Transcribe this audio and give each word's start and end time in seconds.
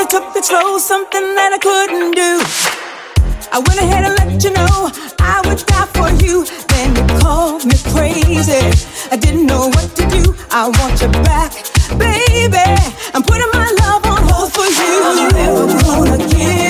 Should've 0.00 0.22
took 0.22 0.32
control, 0.32 0.78
something 0.78 1.34
that 1.34 1.52
I 1.52 1.58
couldn't 1.58 2.12
do. 2.16 2.40
I 3.52 3.58
went 3.58 3.78
ahead 3.80 4.04
and 4.08 4.16
let 4.16 4.42
you 4.42 4.50
know 4.50 4.88
I 5.20 5.42
would 5.44 5.60
die 5.66 5.84
for 5.92 6.08
you. 6.24 6.46
Then 6.68 6.96
you 6.96 7.20
called 7.20 7.66
me 7.66 7.76
crazy. 7.92 8.64
I 9.12 9.16
didn't 9.16 9.44
know 9.44 9.68
what 9.68 9.94
to 9.96 10.08
do. 10.08 10.34
I 10.50 10.68
want 10.80 11.02
you 11.02 11.08
back, 11.28 11.52
baby. 11.98 12.64
I'm 13.12 13.22
putting 13.22 13.50
my 13.52 13.68
love 13.82 14.06
on 14.06 14.22
hold 14.24 14.52
for 14.54 14.64
you. 14.64 14.92
I'm 15.04 15.28
never 15.36 15.66
gonna 15.84 16.28
give. 16.28 16.69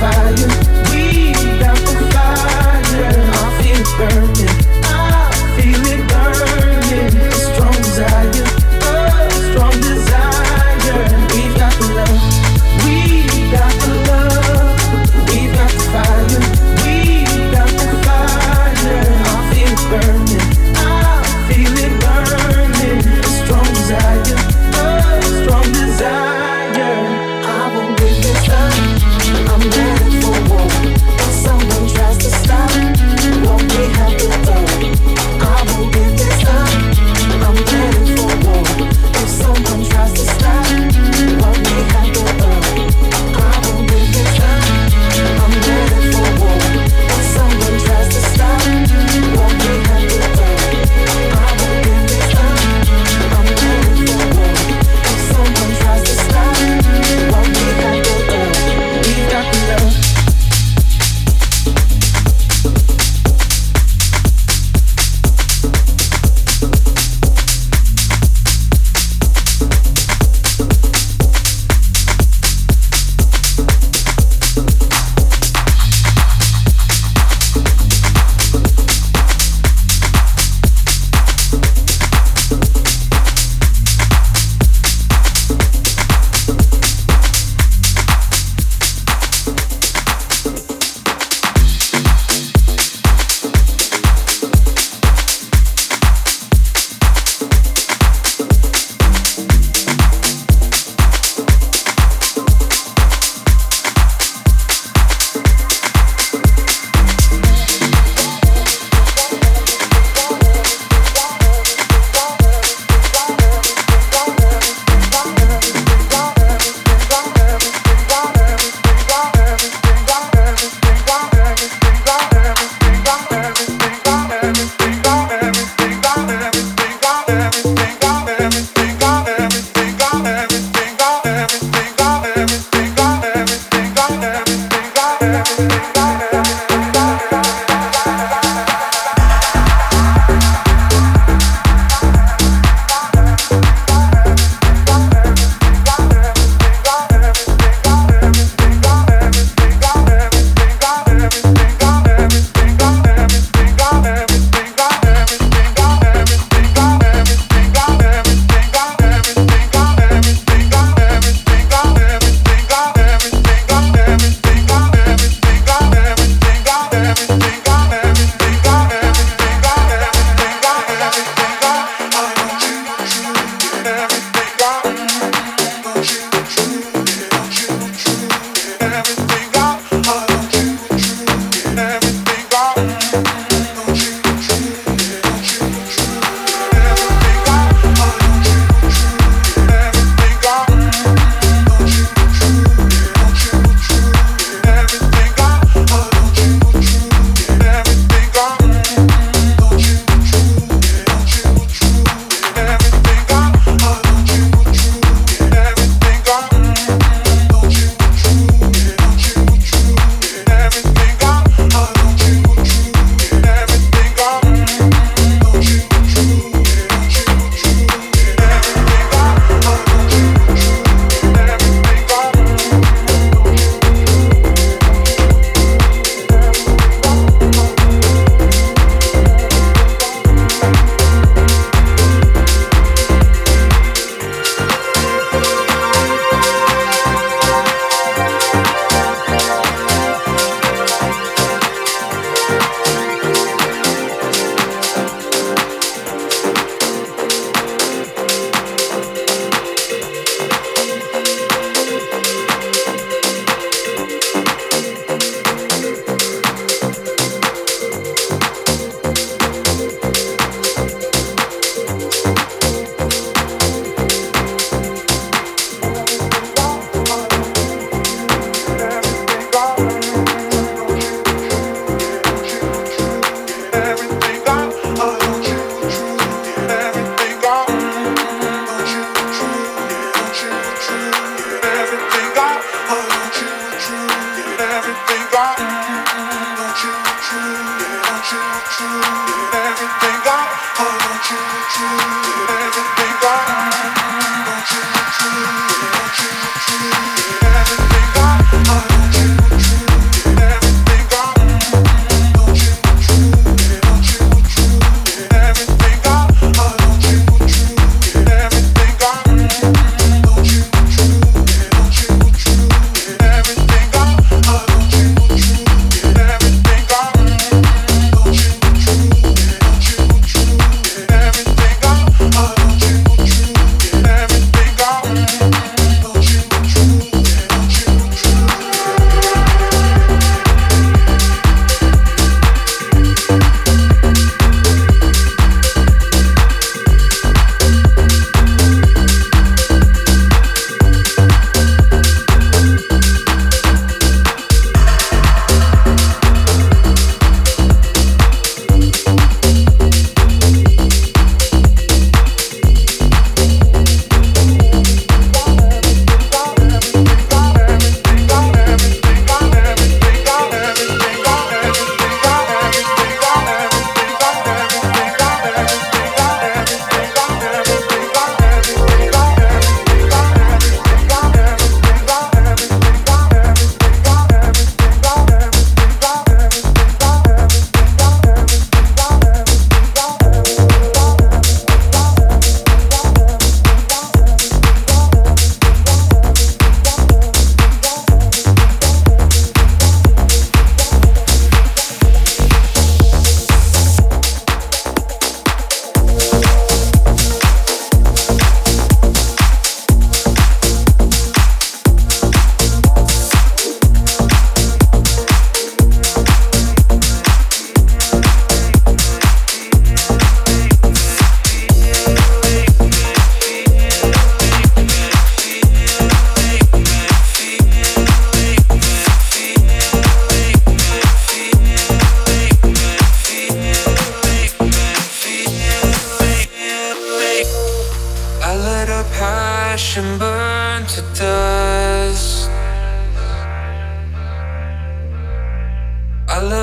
Won't 0.00 0.53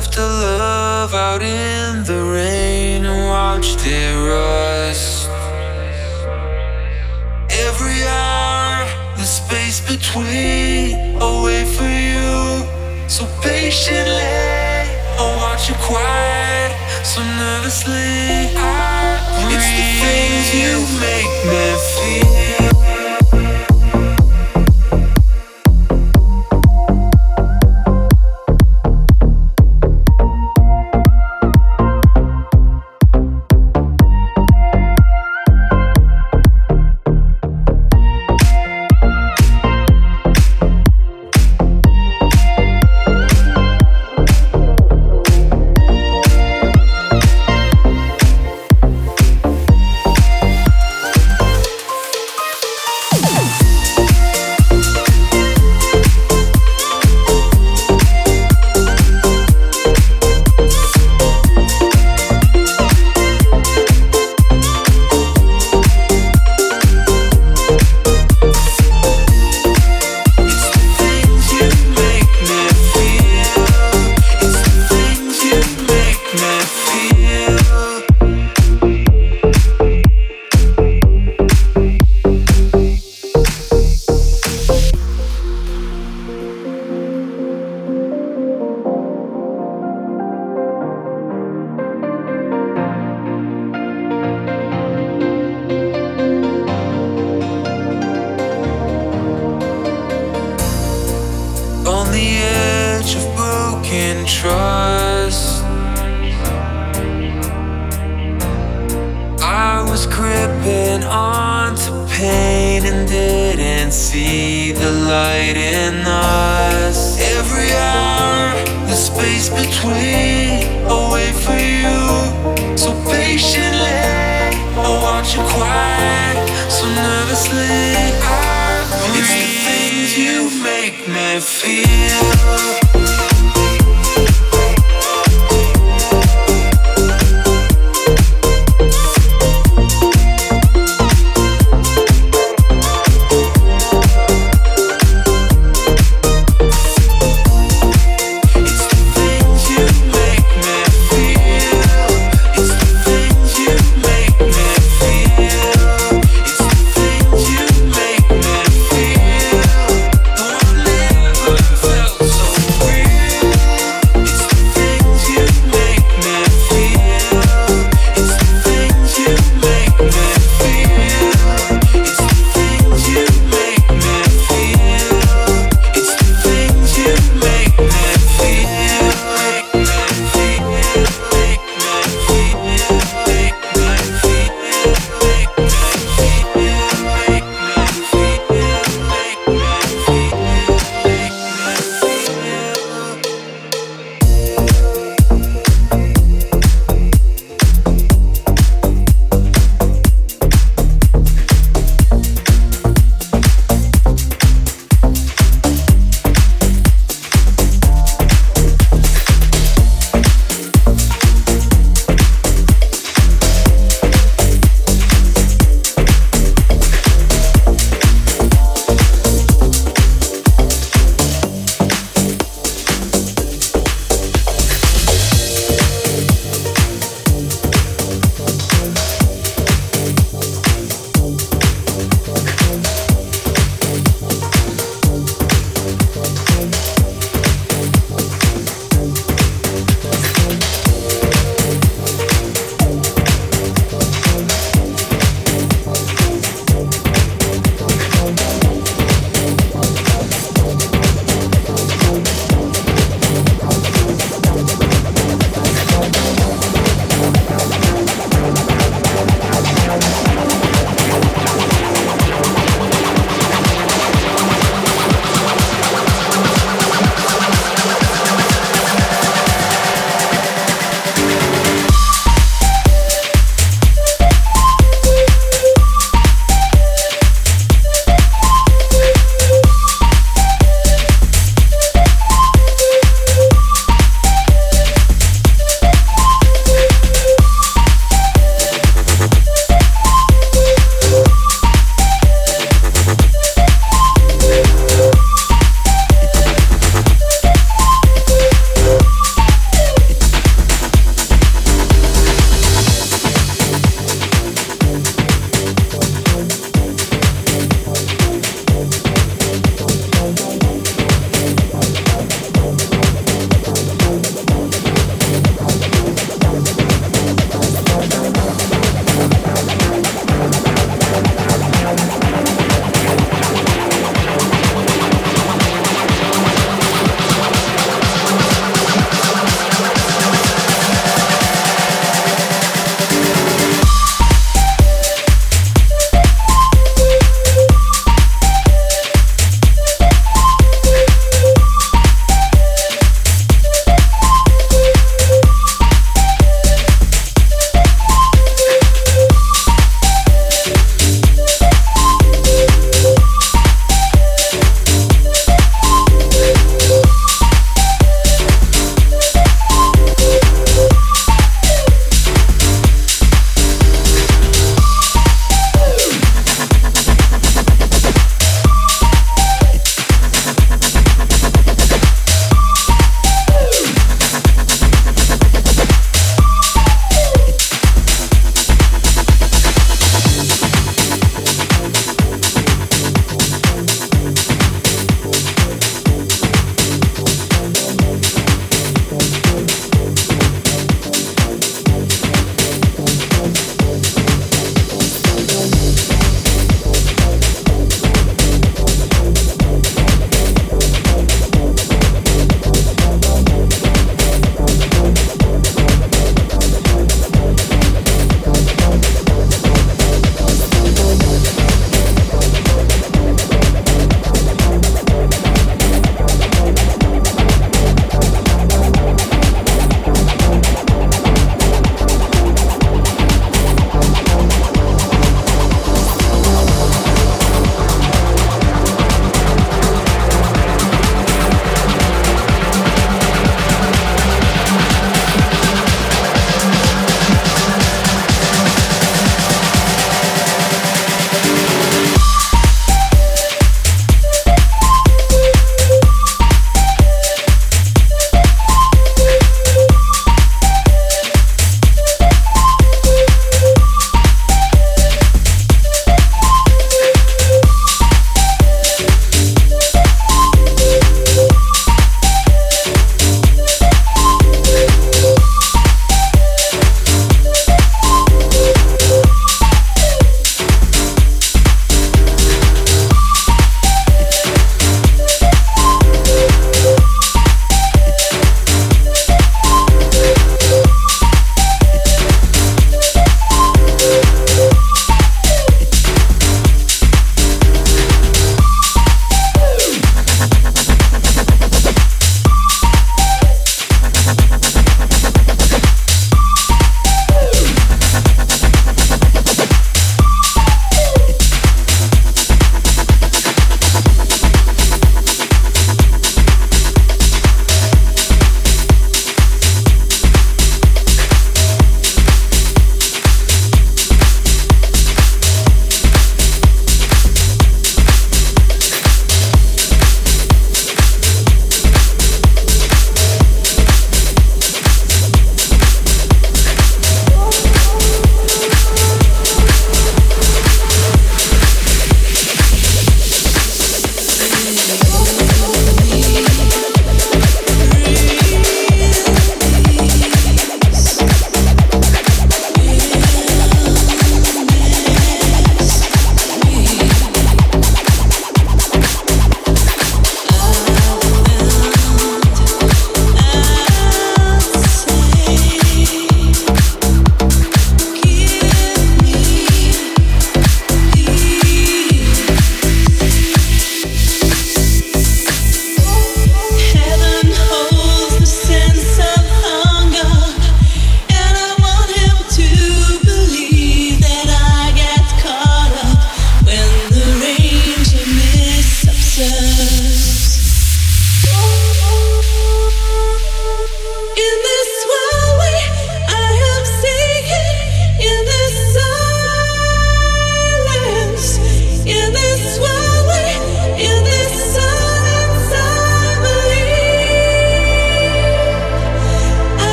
Left 0.00 0.14
to 0.14 0.22
love 0.22 1.12
out 1.12 1.42
in 1.42 2.04
the 2.04 2.22
rain 2.32 3.04
and 3.04 3.26
watched 3.28 3.80
it 3.84 4.14
rust. 4.30 5.28
Every 7.68 8.00
hour, 8.08 8.88
the 9.18 9.24
space 9.24 9.78
between, 9.86 11.20
I'll 11.20 11.44
wait 11.44 11.66
for 11.66 11.84
you 11.84 12.64
so 13.10 13.26
patiently. 13.42 14.24
I'll 15.18 15.36
watch 15.36 15.68
you 15.68 15.74
quiet 15.74 16.72
so 17.04 17.20
nervously. 17.20 18.56
I 18.56 19.20
it's 19.52 19.68
the 19.76 19.86
things 20.00 20.46
you 20.60 20.76
make 21.04 21.34
me 21.52 21.64
feel. 21.92 22.69
sleep. 127.50 128.14
It's 129.18 129.32
the 129.34 129.48
things 129.66 130.16
you 130.16 130.62
make 130.62 131.08
me 131.08 131.40
feel. 131.40 132.89